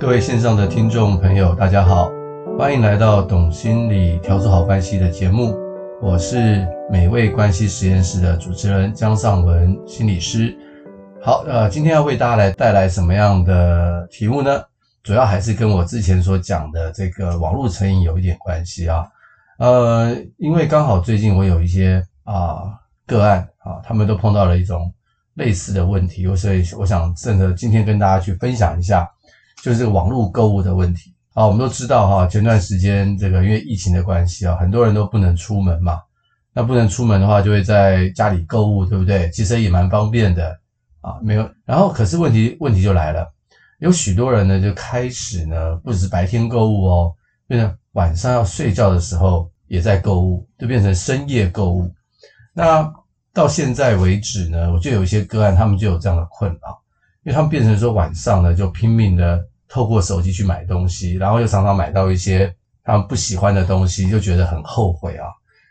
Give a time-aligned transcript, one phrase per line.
[0.00, 2.08] 各位线上的听众朋友，大家好，
[2.56, 5.58] 欢迎来到懂心理调筑好关系的节目。
[6.00, 10.56] 我是美味关系实验室的主持人江尚文心理师。
[11.20, 14.62] 好，呃，今天要为大家来带来什么样的题目呢？
[15.02, 19.04] 主要还是跟我之前所讲的这个网络成瘾有一点关系啊。
[19.58, 22.72] 呃，因为刚好最近我有一些啊
[23.04, 24.92] 个案啊，他们都碰到了一种
[25.34, 29.10] 类似的问题，所以我想趁着今天跟大家去分享一下。
[29.68, 36.00] 就是这个网络购物的问题啊，我们都知道哈，前段时间这个因为疫情的关系啊，很多人都不能出门嘛。
[36.54, 39.28] 那不能出门的话，就会在家里购物，对不对？
[39.30, 40.58] 其实也蛮方便的
[41.02, 41.46] 啊，没有。
[41.66, 43.30] 然后可是问题问题就来了，
[43.78, 47.14] 有许多人呢就开始呢，不只是白天购物哦，
[47.46, 51.92] 变成晚上要睡觉的时候也在购物，就变成深夜购物。
[52.54, 52.90] 那
[53.34, 56.82] 到现在为止呢，我就有一些个案，他们就有这样的困扰。
[57.24, 62.52] 因为他们变成说晚上呢，就拼命的透过手机去买东西，然后又常常买到一些
[62.82, 65.26] 他们不喜欢的东西，就觉得很后悔啊。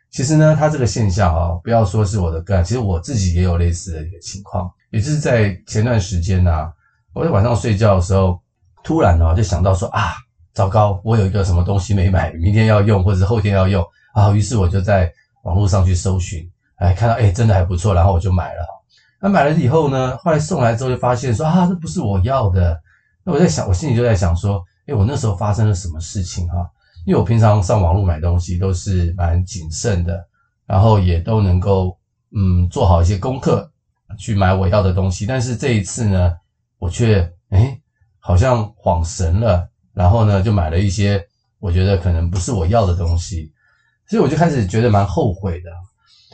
[0.09, 6.73] 其实呢，他这个现象啊，不要说是我的个案，其实我自己也有类似的一个情况，也就是在前段时间呐、啊，
[7.13, 8.39] 我在晚上睡觉的时候，
[8.83, 10.13] 突然呢就想到说啊，
[10.53, 15.11] 糟糕，我有一个什么东西没买，明天要用或者是后天要用啊，于是我就在
[15.43, 18.65] 网络上去搜寻，哎，看到哎真的还不错，然后我就买了。
[19.19, 22.79] 那买了以后呢，后来送来之后就发现说啊，这不是我要的。
[23.33, 26.65] 我在想，我心里就在想说，诶，我那时候发生了什么事情哈？
[27.05, 30.25] 因为我平常上网络买东西都是蛮谨慎的，
[30.65, 31.97] 然后也都能够
[32.35, 33.69] 嗯做好一些功课
[34.17, 35.25] 去买我要的东西。
[35.25, 36.33] 但是这一次呢，
[36.79, 37.79] 我却诶
[38.19, 41.21] 好像恍神了，然后呢就买了一些
[41.59, 43.51] 我觉得可能不是我要的东西，
[44.07, 45.69] 所以我就开始觉得蛮后悔的。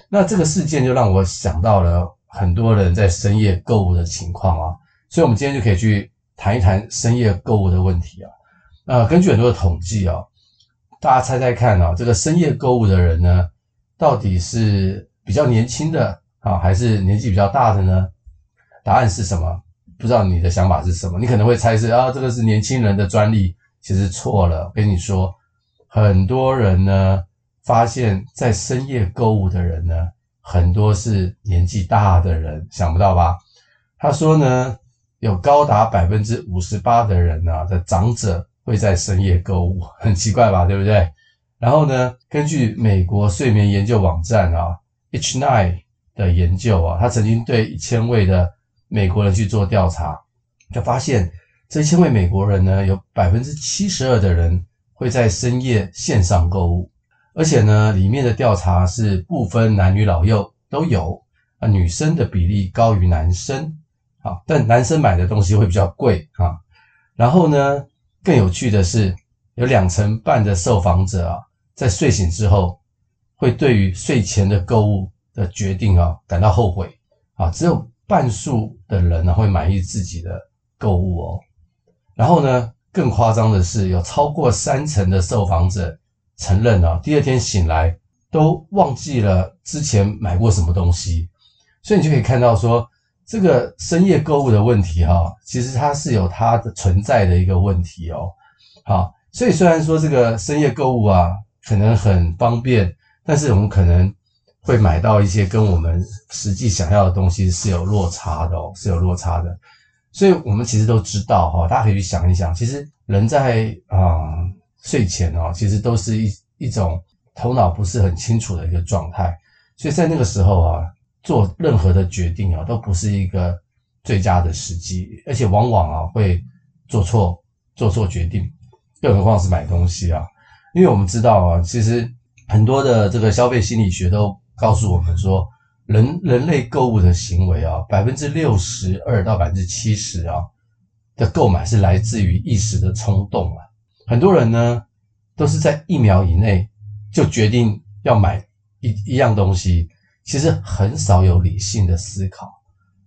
[0.09, 2.07] 那这个事件就让我想到了。
[2.35, 4.75] 很多人在深夜购物的情况啊，
[5.07, 8.29] 所以我们今天就可以去谈一谈深夜购物的问题啊。
[8.85, 10.17] 呃，根据很多的统计啊，
[10.99, 13.47] 大家猜猜看啊，这个深夜购物的人呢，
[13.97, 18.07] 到底是比较年轻的啊，还是年纪比较大的呢？
[18.83, 19.61] 答案是什么？
[19.97, 21.17] 不知道你的想法是什么？
[21.19, 24.69] 你可能会猜是啊，这个是年轻人的专利，其实错了。
[24.75, 25.33] 跟你说，
[25.88, 27.23] 很多人呢，
[27.63, 30.09] 发现在深夜购物的人呢。
[30.45, 33.38] 很多是年纪大的人，想不到吧？
[33.97, 34.77] 他说呢，
[35.23, 40.66] 有高达百分之五十八的人啊的长者会在深夜购物， 很奇怪吧？
[40.66, 41.09] 对不对？
[41.59, 44.78] 然后呢，根据美国睡眠研究网站啊
[45.13, 45.79] ，H9
[46.13, 48.53] 的研究啊，他曾经对一千位的
[48.89, 50.19] 美国人去做调查，
[50.73, 51.31] 就发现
[51.69, 56.91] 这一千位美国人呢，有百分之七十二的人会在深夜线上购物。
[57.33, 61.17] 而且呢，里面的调查是不分男女老幼都有
[61.59, 63.73] 啊，女生的比例高于男生
[64.23, 66.57] 啊，但男生买的东西会比较贵啊。
[67.16, 67.85] 然后呢，
[68.23, 69.16] 更有趣的是，
[69.53, 71.38] 有两成半的受访者啊，
[71.75, 72.79] 在睡醒之后
[73.35, 76.89] 会对于睡前的购物的决定啊感到后悔
[77.35, 80.39] 啊，只有半数的人呢会满意自己的
[80.79, 81.39] 购物哦。
[82.16, 85.95] 然后呢，更夸张的是，有超过三成的受访者。
[86.35, 87.95] 承认啊，第二天醒来
[88.31, 91.29] 都忘记了之前买过什么东西，
[91.83, 92.85] 所以你就可以看到说，
[93.25, 98.29] 这个深夜购物的问题哈，其实它是有它的存在的一个问题哦。
[98.85, 101.31] 好，所以虽然说这个深夜购物啊，
[101.66, 102.94] 可能很方便，
[103.25, 104.13] 但是我们可能
[104.62, 109.57] 会买到一些跟我们实际想要的东西是有落差的哦，是有落差的。
[110.12, 114.00] 所以我们其实都知道哈，大家可以去想一想，其实人在啊。
[114.85, 117.01] 睡前哦，其实都是一一种
[117.33, 119.33] 头脑不是很清楚的一个状态，
[119.78, 120.83] 所以在那个时候啊，
[121.23, 123.57] 做任何的决定啊，都不是一个
[124.03, 126.44] 最佳的时机，而且往往啊会
[126.88, 127.41] 做错
[127.75, 128.51] 做错决定，
[129.01, 130.25] 更何况是买东西啊，
[130.75, 132.07] 因为我们知道啊，其实
[132.47, 135.48] 很多的这个消费心理学都告诉我们说，
[135.86, 140.36] 人人类购物的行为啊，百分之六十二到百分之七十啊
[141.15, 143.63] 的购买是来自于一时的冲动啊。
[144.06, 144.83] 很多人呢，
[145.38, 146.69] 都是在一秒以内
[147.13, 148.45] 就决定要买
[148.81, 149.88] 一一样东西，
[150.24, 152.52] 其实很少有理性的思考。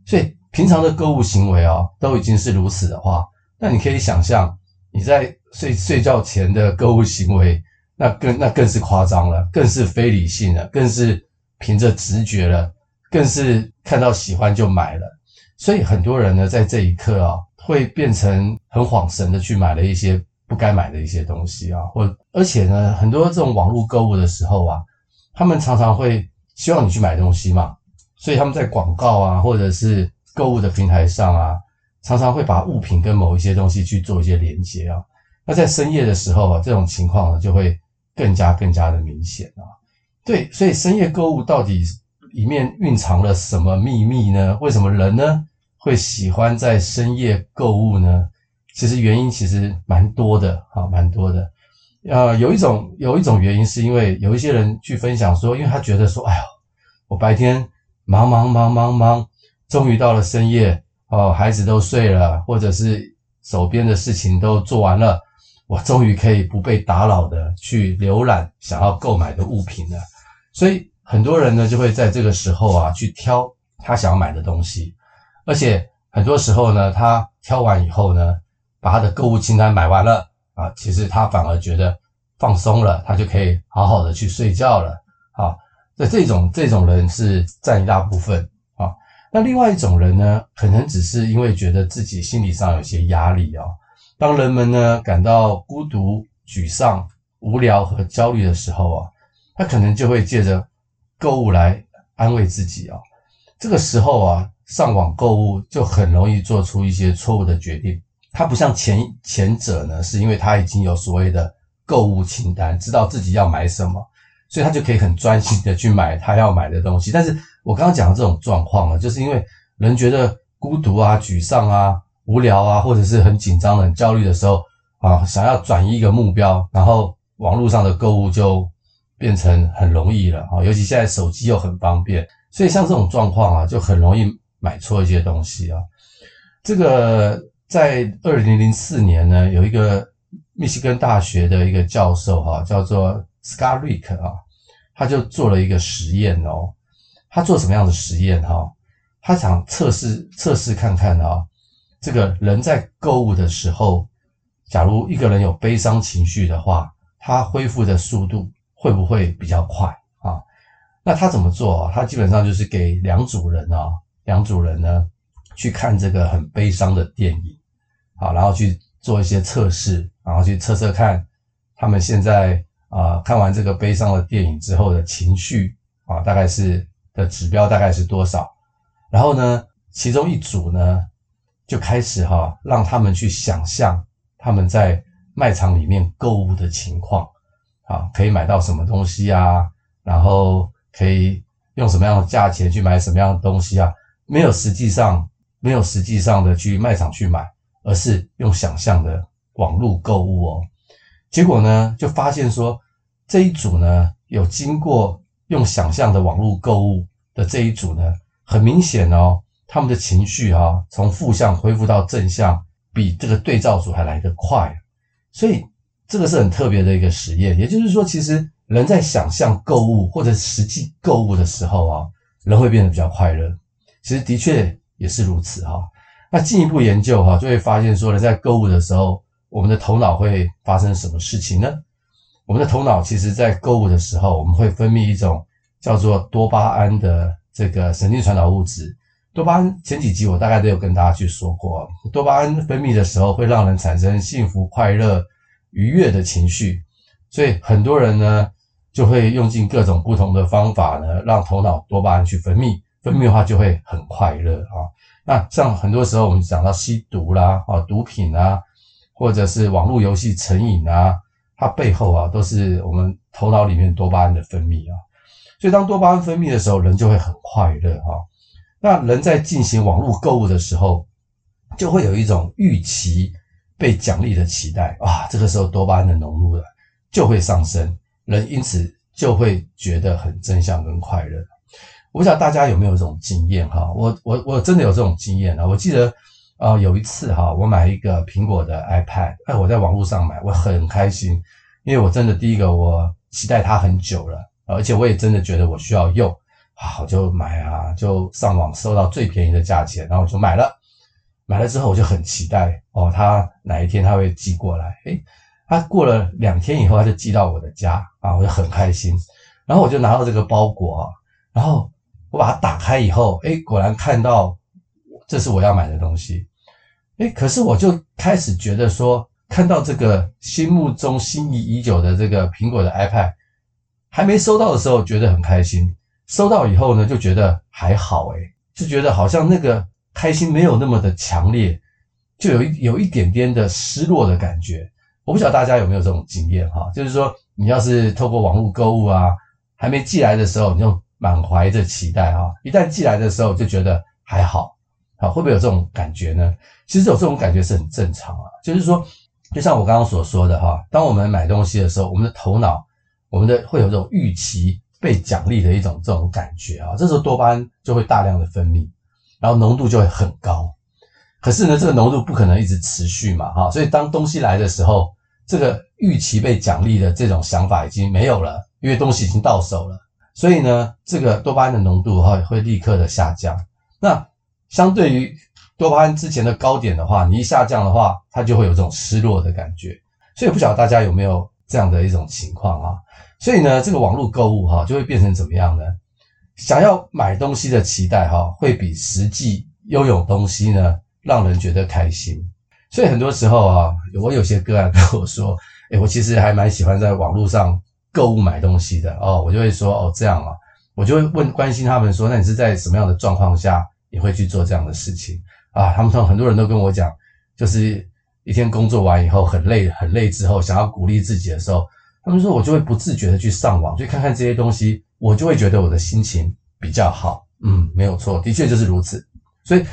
[0.05, 3.27] 所以平常的购物行为哦，都已经是如此的话，
[3.59, 4.57] 那你可以想象
[4.91, 7.63] 你在睡睡觉前的购物行为，
[7.97, 11.25] 那更那更是夸张了，更是非理性了，更是
[11.59, 12.73] 凭着直觉了，
[13.11, 15.07] 更是看到喜欢就买了。
[15.57, 20.23] 所以很多人呢，在这一刻啊，会变成很恍神的去买了一些。
[20.49, 24.81] 不该买的一些东西啊，或而且呢，很多这种网络购物的时候啊，
[25.35, 26.25] 他们常常会
[26.57, 27.77] 希望你去买东西嘛，
[28.17, 31.57] 所以他们在广告啊，或者是购物的平台上啊，
[32.03, 35.01] 常常会把物品跟某一些东西去做一些连接啊。
[35.45, 37.79] 那在深夜的时候啊，这种情况呢就会
[38.17, 39.63] 更加更加的明显啊。
[40.25, 41.85] 对，所以深夜购物到底
[42.33, 44.59] 里面蕴藏了什么秘密呢？
[44.61, 45.47] 为什么人呢
[45.79, 48.29] 会喜欢在深夜购物呢？
[48.75, 51.51] 其实原因其实蛮多的啊，蛮多的。
[52.09, 56.43] 呃，有一种有一种原因是因为有一些人去分享说，因为他觉得说，哎呦，
[57.09, 57.69] 我白天
[58.05, 59.27] 忙忙忙忙忙，
[59.69, 60.83] 终于到了深夜。
[61.09, 63.01] 哦，孩子都睡了，或者是
[63.45, 65.21] 手边的事情都做完了，
[65.69, 69.97] 我终于可以不被打扰的去浏览想要购买的物品了。
[70.53, 73.49] 所以很多人呢就会在这个时候啊去挑
[73.79, 74.97] 他想要买的东西，
[75.45, 78.35] 而且很多时候呢，他挑完以后呢，
[78.81, 81.97] 把他的购物清单买完了啊，其实他反而觉得
[82.39, 85.01] 放松了，他就可以好好的去睡觉了。
[85.33, 85.57] 好，
[85.95, 88.43] 那这种这种人是占一大部分
[88.75, 88.91] 啊。
[89.31, 93.65] 那另外一种人呢，可能只是因为觉得自己心理上有些压力啊。
[94.19, 97.07] 当人们呢感到孤独、沮丧、
[97.41, 99.11] 无聊和焦虑的时候啊，
[99.55, 100.67] 他可能就会借着
[101.19, 102.99] 购物来安慰自己啊。
[103.59, 108.01] 这个时候啊，上网购物就很容易做出一些错误的决定。
[108.37, 111.51] 他不像前前者呢，是因为他已经有所谓的
[111.87, 114.07] 购物清单，知道自己要买什么，
[114.51, 117.11] 所以他就可以很专心的去买他要买的东西。
[117.11, 119.43] 但是，我刚刚讲的这种状况啊，就是因为
[119.79, 121.97] 人觉得孤独啊、沮丧啊、
[122.27, 124.63] 无聊啊，或者是很紧张、很焦虑的时候
[124.99, 128.69] 啊，想要转移一个目标，然后网络上的购物就
[129.17, 130.63] 变成很容易了啊。
[130.63, 134.31] 尤其现在手机又很方便，所以像这种状况啊，就很容易
[134.61, 135.81] 买错一些东西啊。
[136.63, 140.07] 这个在二零零四年呢，有一个
[140.53, 144.35] 密西根大学的一个教授哈，叫做 Scott Rick 啊，
[144.95, 146.73] 他就做了一个实验哦。
[147.29, 148.73] 他做什么样的实验哈？
[149.21, 151.45] 他想测试测试看看啊，
[152.01, 154.09] 这个人在购物的时候，
[154.71, 159.89] 假如一个人有悲伤情绪的话，他恢复的速度会不会比较快
[160.21, 160.41] 啊？
[161.03, 161.93] 那他怎么做啊？
[161.93, 163.91] 他基本上就是给两组人啊，
[164.25, 165.05] 两组人呢
[165.57, 167.59] 去看这个很悲伤的电影，
[168.17, 171.27] 好，然后去做一些测试，然后去测测看
[171.75, 176.87] 他们现在啊看完这个悲伤的电影之后的情绪啊，大概是。
[177.17, 178.47] 的指标大概是多少？
[179.11, 181.03] 然后呢，其中一组呢
[181.67, 184.05] 就开始哈，让他们去想象
[184.37, 187.27] 他们在卖场里面购物的情况，
[187.87, 189.67] 啊，可以买到什么东西啊？
[190.03, 191.43] 然后可以
[191.77, 193.91] 用什么样的价钱去买什么样的东西啊？
[194.27, 195.27] 没有实际上
[195.67, 197.45] 没有实际上的去卖场去买，
[197.83, 200.63] 而是用想象的网络购物哦。
[201.31, 202.81] 结果呢，就发现说
[203.27, 205.21] 这一组呢有经过。
[205.49, 208.03] 用想象的网络购物的这一组呢，
[208.43, 212.61] 很明显哦，他们的情绪哈，从负向恢复到正向，
[212.93, 214.77] 比这个对照组还来得快。
[215.31, 215.65] 所以
[216.09, 217.57] 这个是很特别的一个实验。
[217.57, 222.07] 也就是说，其实人在想象购物或者实际购物的时候啊，
[222.43, 223.49] 人会变得比较快乐。
[224.03, 225.83] 其实的确也是如此哈。
[226.31, 231.73] 那进一步研究哈，就会发现说，呢在购物的时候，我们的头脑会发生什么事情呢？
[232.45, 235.45] 我们的头脑其实，在购物的时候，我们会分泌一种
[235.81, 238.97] 叫做多巴胺的这个神经传导物质。
[239.33, 245.23] 多巴胺前几集我大概都有跟大家去说过，多巴胺分泌的时候会让人产生幸福、快乐、
[245.73, 246.83] 愉悦的情绪，
[247.31, 248.49] 所以很多人呢
[248.93, 254.91] 就会用尽各种不同的方法呢，让头脑多巴胺去分泌，分泌的话就会很快乐啊。
[255.25, 258.61] 那像很多时候我们讲到吸毒啦、啊毒品啊，
[259.13, 261.15] 或者是网络游戏成瘾啊。
[261.59, 264.99] 它背后啊，都是我们头脑里面多巴胺的分泌啊，
[265.59, 268.23] 所以当多巴胺分泌的时候，人就会很快乐哈。
[268.79, 271.07] 那人在进行网络购物的时候，
[271.79, 273.33] 就会有一种预期
[273.79, 276.63] 被奖励的期待啊，这个时候多巴胺的浓度了
[277.11, 277.97] 就会上升，
[278.27, 281.43] 人因此就会觉得很真相跟快乐。
[282.13, 283.93] 我不知道大家有没有这种经验哈？
[283.93, 285.67] 我我我真的有这种经验啊！
[285.67, 286.13] 我记得。
[286.59, 291.35] 啊、有一次哈，我买一个苹果的 iPad，哎，我在网络上买，我很开心，
[291.85, 296.35] 因为我真的第一个我期待它很久了，而且我也真的觉得我需要用，
[296.73, 300.75] 好，我就买啊，就上网搜到最便宜的价钱，然后我就买了，
[301.45, 305.23] 买了之后我就很期待哦，它哪一天它会寄过来，诶，
[305.69, 309.15] 它过了两天以后它就寄到我的家啊，我就很开心，
[309.67, 311.09] 然后我就拿到这个包裹啊，
[311.53, 311.91] 然后
[312.37, 314.57] 我把它打开以后，诶，果然看到。
[315.29, 316.47] 这是我要买的东西，
[317.19, 323.33] 诶，可是我就开始觉得说，看到这个心目中心仪已久的这个苹果的 iPad，
[324.09, 325.93] 还没收到的时候觉得很开心，
[326.29, 328.39] 收到以后呢就觉得还好，诶，
[328.73, 331.77] 就觉得好像那个开心没有那么的强烈，
[332.39, 334.89] 就有一有一点点的失落的感觉。
[335.25, 339.33] 我不晓得大家有没有这种经验哈，就是说你要是透过网络购物啊，
[339.75, 344.77] 还没寄来的时候，你就满怀着期待哈，一旦寄来的时候就觉得还好，
[345.19, 346.55] 好，会不会有这种感觉呢？
[346.87, 349.05] 其实有这种感觉是很正常啊，就是说，
[349.53, 352.87] 就像我刚刚所说的哈，当我们买东西的时候，我们的头脑，
[353.29, 358.89] 我们的会有这种预期被奖励的一种这种感觉啊，这时候多巴胺就会大量的分泌，
[359.41, 360.73] 然后浓度就会很高。
[361.41, 365.13] 可是呢，这个浓度不可能一直持续嘛，哈，所以当东西来的时候，
[365.45, 369.99] 这个预期被奖励的这种想法已经没有了，因为东西已经到手了，
[370.37, 373.59] 所以呢，这个多巴胺的浓度哈会立刻的下降。
[373.99, 374.29] 那
[374.69, 375.35] 相对于
[375.79, 379.99] 多巴胺之前的高点的话，你一下降的话，它就会有这种失落的感觉。
[380.37, 382.99] 所以不晓得大家有没有这样的一种情况啊？
[383.41, 385.83] 所以呢，这个网络购物哈就会变成怎么样呢？
[386.57, 392.37] 想要买东西的期待哈，会比实际拥有东西呢，让人觉得开心，
[392.91, 395.57] 所以很多时候啊，我有些个案跟我说，
[395.91, 397.81] 诶，我其实还蛮喜欢在网络上
[398.17, 400.53] 购物买东西的哦，我就会说哦这样啊，
[400.95, 405.39] 我就会问关心他们说，那你是在什么样的状况下你会去做这样的事情
[405.73, 405.93] 啊？
[405.93, 407.13] 他们说很多人都跟我讲，
[407.55, 408.09] 就是
[408.45, 411.87] 一天工作完以后很累很累之后，想要鼓励自己的时候，
[412.25, 417.47] 他们说我就会不自觉的去上网去看看这些东西，我就会觉得我的心情比较好。
[417.63, 419.23] 嗯，没有错，的确就是如此，
[419.63, 419.85] 所以。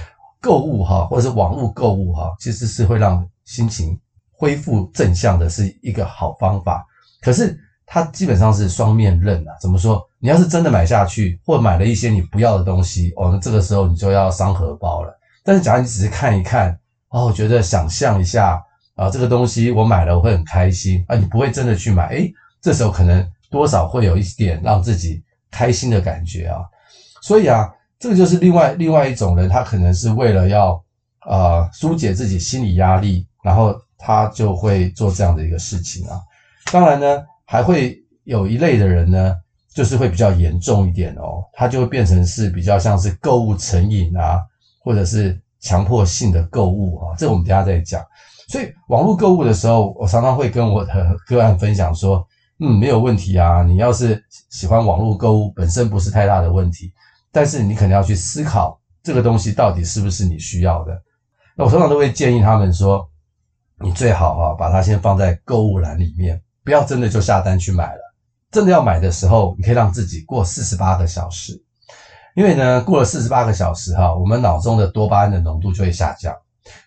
[0.44, 3.98] 购物哈，或者是网络购物哈，其实是会让心情
[4.34, 6.86] 恢复正向的，是一个好方法。
[7.22, 9.52] 可是它基本上是双面刃啊。
[9.62, 10.02] 怎么说？
[10.20, 15.18] 你要是真的买下去，或买了一些你不要的东西，哦，那这个时候你就要伤荷包了。
[15.44, 16.78] 但是假如你只是看一看，
[17.10, 18.64] 哦，觉得想象一下
[18.96, 26.60] 啊，这个东西我买了我会很开心啊，你不会真的去买，诶，这时候可能多少会有一点让自己开心的感觉啊。
[27.22, 27.70] 所以啊。
[28.00, 30.84] 这个就是另外另外一种人，他可能是为了要
[31.26, 36.20] 呃疏解自己心理压力，然后他就会做这样的一个事情啊。
[36.70, 39.36] 当然呢，还会有一类的人呢，
[39.74, 44.42] 就是会比较严重一点哦，他就会变成是比较像是购物成瘾啊，
[44.84, 47.16] 或者是强迫性的购物啊。
[47.18, 48.04] 这我们等下再讲。
[48.50, 52.26] 所以网络购物的时候，我常常会跟我的个案分享说，
[52.60, 56.92] 嗯，没有问题啊，你要是喜欢网络购物，本身不是太大的问题。
[57.32, 61.02] 但是你可能要去思考这个东西到底是不是你需要的。
[61.56, 63.10] 那我通常都会建议他们说，
[63.80, 68.00] 你最好哈把它先放在购物篮里面，不要真的就下单去买了。
[68.52, 71.62] 真的要买的时候，你可以让自己过四十八个小时，
[72.36, 76.36] 因为呢，过了四十八个小时哈，我们脑中的多巴胺的浓度就会下降，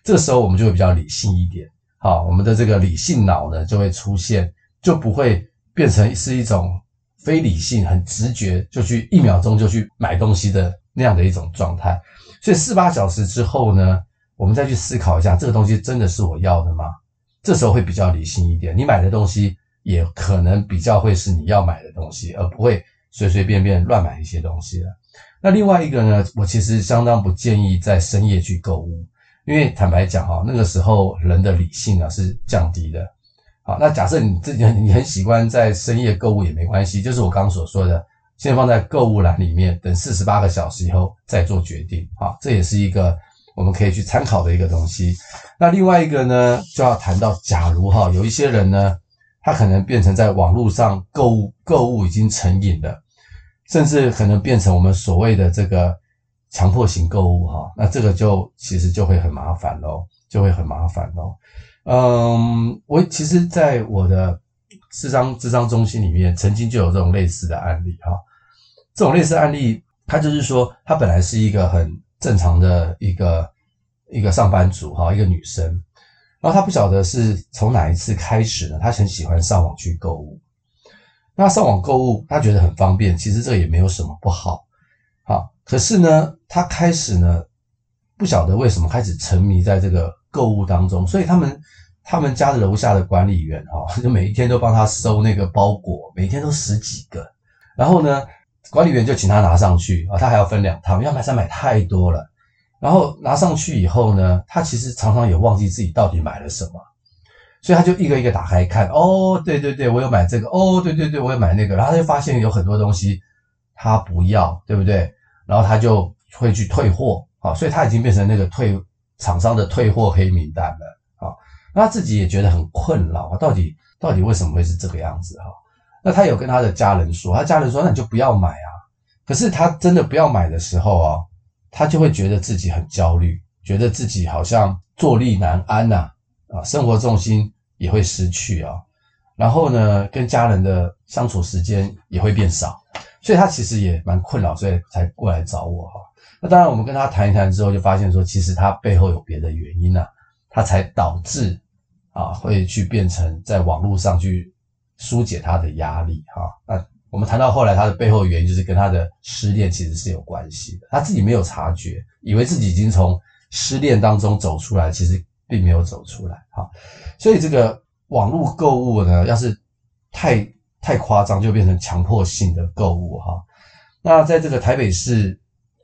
[0.03, 1.67] 这个时候我们就会比较理性一点，
[1.97, 6.79] 好，我们的这个理性脑呢就会出现，就不会变成是一种。
[7.25, 11.99] 非理性、很直觉，就去一秒钟就去买东西的那样的一种状态。
[12.41, 13.99] 所以四八小时之后呢，
[14.37, 16.85] 我们再去思考一下，这个东西真的是我要的吗？
[17.43, 18.77] 这时候会比较理性一点。
[18.77, 19.57] 你买的东西
[19.87, 24.89] 也可能比较会是你要买的东西，而不会随随便便乱买一些东西了。
[25.41, 29.05] 那另外一个呢，我其实相当不建议在深夜去购物，
[29.45, 33.07] 因为坦白讲哈，那个时候人的理性啊是降低的。
[33.63, 38.05] 好，那假设你自己你很喜欢在深夜购物也没关系，就是我刚刚所说的，
[38.37, 42.05] 先放在购物篮里面，等四十八个小时以后再做决定。
[42.19, 43.17] 好，这也是一个
[43.55, 45.15] 我们可以去参考的一个东西。
[45.57, 48.97] 那另外一个呢，就要谈到，假如哈有一些人呢，
[49.47, 53.01] 他可能变成在网络上购物，购物已经成瘾了，
[53.69, 55.95] 甚至可能变成我们所谓的这个
[56.49, 61.37] 强迫型购物哈，那这个就其实就会很麻烦咯，就会很麻烦咯。
[61.85, 64.37] 嗯，我其实，在我的
[64.91, 68.11] 智商智商中心里面，曾经就有这种类似的案例哈。
[68.93, 71.89] 这种类似案例，他就是说，他本来是一个很
[72.19, 73.49] 正常的一个
[74.11, 75.81] 一个上班族哈，一个女生，
[76.47, 80.39] 然后他不晓得是从哪一次开始呢，他很喜欢上网去购物。
[81.35, 84.65] 那上网购物，他觉得很方便，其实这个也没有什么不好。
[85.23, 87.43] 好，可是呢，他开始呢，
[88.17, 90.15] 不晓得为什么开始沉迷在这个。
[90.29, 91.59] 购物当中，所以他们
[92.03, 97.25] 他们家的楼下的管理员哈，就每一天都帮他收那个包裹，每天都十几个。
[97.75, 98.23] 然后呢，
[98.69, 102.29] 管理员就请他拿上去啊，他还要分两趟，要买菜买太多了。
[102.79, 106.81] 然后拿上去以后呢，他其实常常也忘记自己到底买了什么，
[107.61, 113.19] 所以他就一个一个打开看，哦，对对对，我有买这个，哦，对对对，我有买那个，然后他就发现有很多东西
[113.75, 115.13] 他不要，对不对？
[115.45, 118.79] 然后他就会去退货啊，所以他已经变成那个退。
[119.19, 121.33] 厂商的退货黑名单了啊，
[121.73, 125.45] 那他自己也觉得很困扰啊，到底到底为什么会是这个样子哈？
[126.03, 128.69] 那他有跟他的家人说，他家人说，那你就不要买啊。
[129.25, 131.17] 可是他真的不要买的时候啊，
[131.77, 136.09] 他就会觉得自己很焦虑，觉得自己好像坐立难安呐，
[136.49, 138.81] 啊，生活重心也会失去啊，
[139.35, 142.81] 然后呢，跟家人的相处时间也会变少，
[143.21, 145.99] 所以他其实也蛮困扰，所以才过来找我哈。
[146.41, 150.07] 那当然，我们跟他谈一谈之后，就发现说，其实他背后有别的原因呐，
[150.49, 151.61] 他才导致
[152.11, 154.51] 啊，会去变成在网络上去
[154.97, 156.41] 疏解他的压力哈。
[156.65, 163.19] 那我们谈到后来，他的背后原因就是跟他的失恋其实是有关系的，他自己没有察觉，以为自己已经从
[163.51, 166.69] 失恋当中走出来，其实并没有走出来哈。
[167.17, 169.57] 所以这个网络购物呢，要是
[170.11, 170.45] 太
[170.81, 173.41] 太夸张，就变成强迫性的购物哈。
[174.01, 175.39] 那在这个台北市，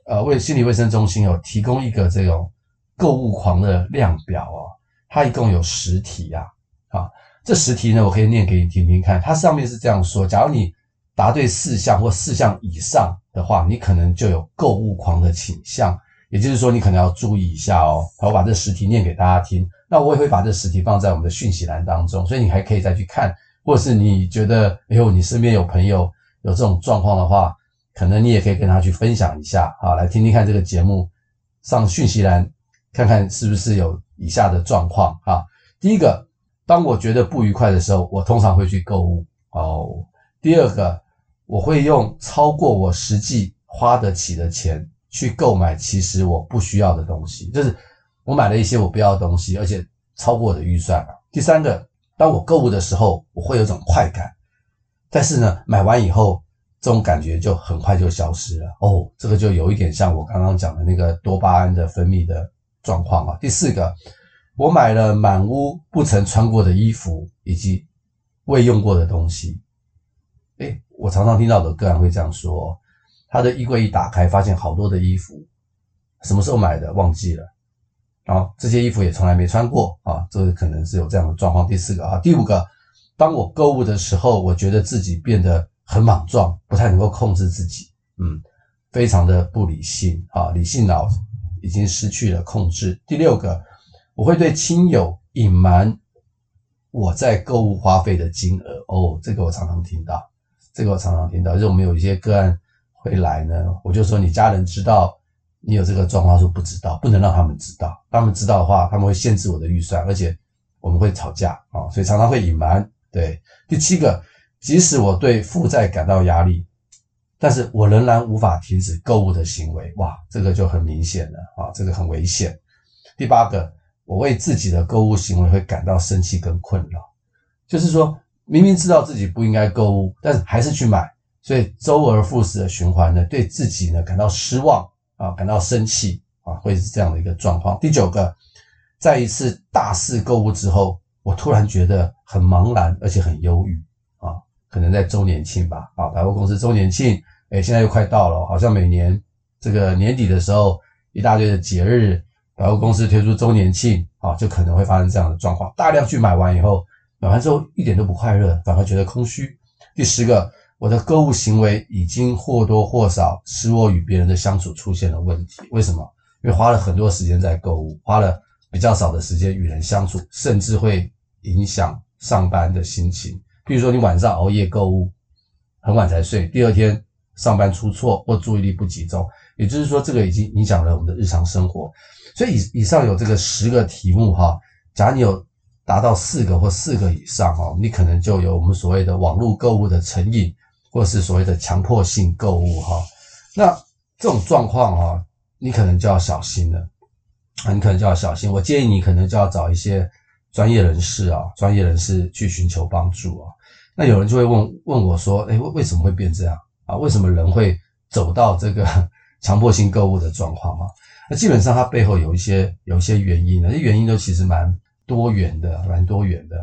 [0.06, 2.50] 呃，为心理卫生中心有提供一个这种
[2.96, 4.68] 购物狂的量表哦，
[5.08, 6.46] 它一共有十题呀，
[6.88, 7.10] 啊，
[7.44, 9.20] 这十题呢，我可以念给你听听看。
[9.20, 10.72] 它上面是这样说：假如你
[11.14, 15.98] 答对四项或四项以上的话，你可能就有购物狂的倾向。
[16.30, 18.04] 也就是说，你可能要注意一下哦。
[18.18, 19.68] 好，我把这十题念给大家听。
[19.88, 23.32] 那我也会把这十题放在我们的讯息栏当中，所以你还可以再去看，
[23.64, 26.10] 或是你觉得，哎呦，你身边有朋友
[26.42, 27.54] 有这种状况的话。
[27.96, 31.08] 可能你也可以跟他去分享一下，好，来听听看这个节目
[31.62, 32.50] 上讯息栏，
[32.92, 35.44] 看看是不是有以下的状况啊。
[35.78, 36.26] 第一个，
[36.66, 40.04] 当我觉得不愉快的时候，我通常会去购物哦。
[40.42, 41.00] 第二个，
[41.46, 47.74] 我会用超过我实际花得起的钱去购买其实我不需要的东西，就是
[48.24, 49.84] 我买了一些我不要的东西，而且
[50.16, 51.08] 超过我的预算了。
[51.30, 51.86] 第三个，
[52.16, 54.30] 当我购物的时候，我会有种快感，
[55.10, 56.40] 但是呢，买完以后。
[56.80, 62.46] 这种感觉就很快就消失了哦，这个就有一点像我刚刚讲的那个多巴胺的分泌的
[62.82, 63.34] 状况啊。
[63.40, 63.90] 第四个，
[64.54, 67.86] 我买了满屋不曾穿过的衣服以及
[68.44, 69.58] 未用过的东西。
[70.58, 72.74] 诶，我常常听到的个案会这样说：
[73.28, 75.34] 他的衣柜一打开，发现好多的衣服，
[76.22, 77.46] 什么时候买的忘记了，
[78.24, 81.68] 然后这些衣服也从来没穿过啊，这个可能是有这样的状况。
[81.68, 82.66] 第四个啊，第五个，
[83.18, 85.68] 当我购物的时候，我觉得自己变得。
[85.86, 88.40] 很莽撞，不太能够控制自己，嗯，
[88.90, 91.06] 非常的不理性啊，理性脑
[91.60, 92.98] 已经失去了控制。
[93.06, 93.62] 第六个，
[94.14, 95.94] 我会对亲友隐瞒
[96.90, 100.26] 我在购物花费的金额哦，这个我常常听到，
[100.74, 102.58] 这个我常常听到，就是我们有一些个案
[102.92, 105.16] 会来呢，我就说你家人知道
[105.60, 110.36] 你有这个状况，说不知道，不能让他们知道，他们知道的话，他们会限制我的预算，而且
[110.80, 112.86] 我们会吵架啊，所以常常会隐瞒。
[113.10, 114.22] 对，第七个。
[114.60, 116.66] 即使我对负债感到压力，
[117.38, 119.92] 但是我仍然无法停止购物的行为。
[119.96, 122.58] 哇，这个就很明显了啊，这个很危险。
[123.14, 123.70] 第八个，
[124.06, 126.98] 我为自己的购物行为会感到生气跟困扰，
[127.68, 131.10] 就是说明明知道自己不应该购物，但是还是去买，
[131.42, 137.78] 所以周而复始的循环呢，对自己呢感到失望啊，感到生气啊，会是这样的一个状况。
[137.80, 138.34] 第九个，
[138.98, 143.82] 在一次大肆购物之后，我突然觉得很茫然，而且很忧郁
[144.18, 144.36] 啊。
[144.68, 149.18] 可能在周年庆吧，啊，百货公司周年庆，诶，现在又快到了，好像每年
[149.60, 150.78] 这个年底的时候，
[151.12, 152.22] 一大堆的节日，
[152.56, 156.84] 百货公司推出周年庆，啊，就可能会发生这样的状况，大量去买完以后，
[157.24, 159.58] 买完之后一点都不快乐，反而觉得空虚。
[159.94, 165.62] 第十个，我的购物行为已经或多或少使我与别人的相处出现了问题。
[165.70, 166.06] 为什么？
[166.42, 168.38] 因为花了很多时间在购物，花了
[168.70, 171.10] 比较少的时间与人相处，甚至会
[171.44, 173.40] 影响上班的心情。
[173.64, 175.10] 比如说，你晚上熬夜购物，
[175.80, 177.02] 很晚才睡，第二天
[177.36, 181.90] 上班出错或注意力不集中，也就是说，这个已经影响了我们的日常生活。
[182.36, 184.60] 所以以以上有这个十个题目哈，
[184.92, 185.42] 假如你有
[185.84, 190.54] 达到四个或四个以上哦，你可能就有我们所谓的网络购物的成瘾，
[190.90, 193.02] 或是所谓的强迫性购物哈。
[193.54, 193.66] 那
[194.18, 195.24] 这种状况哈，
[195.58, 196.78] 你可能就要小心了
[197.64, 198.50] 啊，你可能就要小心。
[198.50, 200.08] 我建议你可能就要找一些。
[200.54, 203.50] 专业人士啊，专业人士去寻求帮助啊。
[203.96, 206.94] 那有人就会问问我说：“诶，为为什么会变这样啊？
[206.94, 207.76] 为什么人会
[208.08, 208.86] 走到这个
[209.42, 210.86] 强迫性购物的状况啊？”
[211.28, 214.72] 那基本上它背后有一些有一些原因呢，这原因都其实蛮
[215.06, 216.56] 多元的，蛮多元的。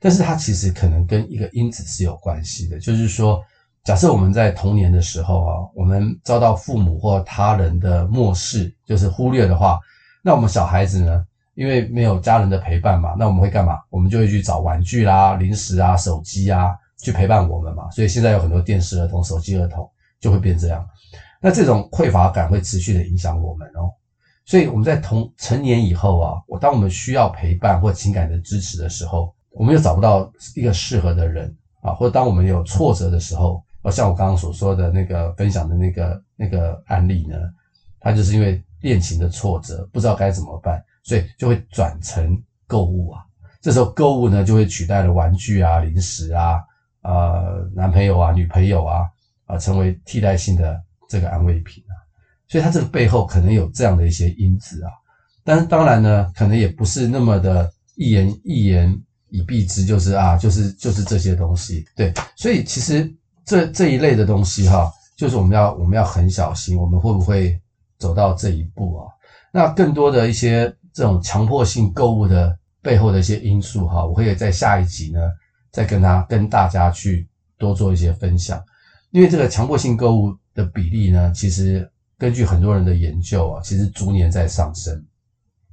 [0.00, 3.42] 但是它其实可能跟一个因子是有关系的，就是说，
[3.84, 9.78] 假设我们在童年的时候啊，我们遭到父母或他人的漠视，就是忽略的话，
[10.22, 11.24] 那我们小孩子呢？
[11.54, 13.78] 因为没有家人的陪伴嘛，那我们会干嘛？
[13.88, 17.90] 我们就会去找玩具啦、零食啊、手机啊，去陪伴我们嘛。
[17.90, 20.86] 所以现在有很多电视儿童、手机儿童就会变这样。
[21.40, 23.88] 那这种匮乏感会持续的影响我们哦。
[24.46, 37.36] 所以我们在同成年以后啊，我当我们需要陪伴或情感的支持的时候，我们又找不到一个适合的人啊，或者当我们有挫折的时候，啊像我刚刚所说的那个分享的那个那个案例呢，
[38.00, 38.62] 他就是因为。
[38.82, 43.24] 恋情的挫折，不知道该怎么办，所以就会转成购物啊。
[43.60, 46.60] 这时候购物呢，就会取代了玩具啊、零食啊、
[47.02, 49.06] 呃男朋友啊、女朋友啊
[49.46, 51.82] 啊、成为替代性的这个安慰品。
[52.48, 54.90] 所以它这个背后可能有这样的一些因子啊。
[55.44, 58.92] 但是当然呢，可能也不是那么的一言一言
[59.30, 61.84] 以蔽之，就是啊，就是就是这些东西。
[61.94, 63.08] 对，所以其实
[63.44, 67.60] 这这一类的东西哈、就是我们要我们要很小心，我们会不会
[67.98, 69.06] 走到这一步啊？
[69.52, 75.20] 那更多的一些这种强迫性购物的背后的一些因素哈，我会在下一集呢
[75.70, 78.62] 再跟他跟大家去多做一些分享。
[79.12, 85.04] 因为这个强迫性购物的比例呢，其实根据很多人的研究啊，其实逐年在上升。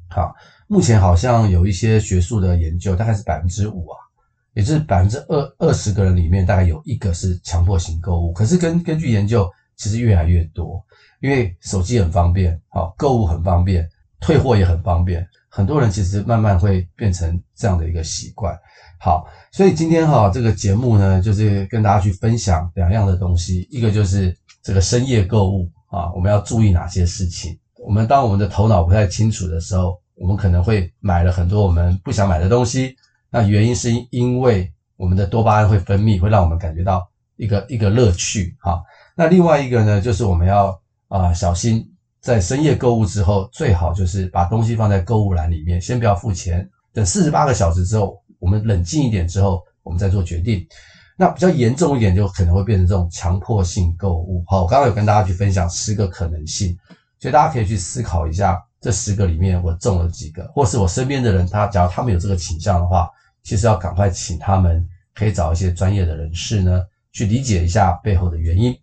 [0.09, 0.33] 好，
[0.67, 3.97] 目前好像有一些学术的研究，大概是百分之五啊，
[4.53, 8.31] 也就是百分之二二十个人里面大概有一个是强迫型购物。
[8.33, 10.83] 可是根根据研究，其实越来越多。
[11.21, 18.53] 因为手机很方便，好，购物很方便，退货也很方便，很多人其实慢慢会变成这样的一个习惯。
[18.99, 27.57] 好，所以今天哈这个节目呢，就是跟大家去分享两样的东西，一个就是这个深夜购物啊，我们要注意哪些事情？
[27.85, 32.95] 我们当我们的头脑不太清楚的时候，我们可能会买了很多我们不想买的东西。
[33.29, 38.55] 那原因是因为我们的多巴胺会分泌，会让我们感觉到一个一个乐趣。
[38.59, 38.81] 哈，
[39.15, 40.77] 那另外一个呢，就是我们要。
[41.09, 41.87] 啊，小心
[42.21, 50.65] 在深夜购物之后，最好就是把东西放在购物篮里面，先不要付钱，等四十八个小时之后，我们冷静一点之后，我们再做决定。
[51.15, 54.43] 那比较严重一点，就可能会变成这种强迫性购物。
[54.47, 56.75] 好，我刚刚有跟大家去分享十个可能性，
[57.19, 63.07] 所以大家可以去思考一下，这十个里面我中了几个，或是我身边的人，他假如他们有这个倾向的话，
[63.43, 68.75] 其实要赶快请他们可以找一些专业的人士呢，去理解一下背后的原因。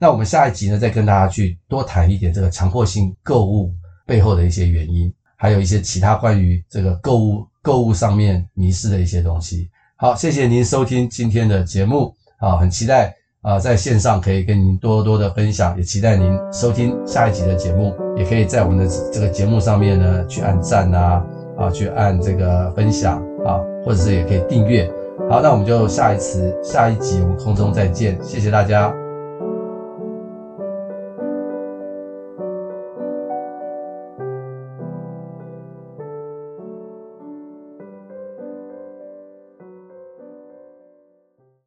[0.00, 3.72] 那我们下一集呢，再跟大家去多谈一点这个强迫性购物
[4.06, 9.70] 背后的一些原因，还有一些其他关于这个购物购物上面迷失的一些东西。
[10.04, 21.22] 好，谢谢您收听今天的节目，啊，很期待啊，在线上可以跟您多多的分享，也期待您收听下一集的节目，也可以在我们的这个节目上面呢去按赞呐，
[21.56, 24.92] 啊，去按这个分享啊，或者是也可以订阅。
[25.30, 28.94] 好，那我们就下一次下一集我们空中再见，谢谢大家。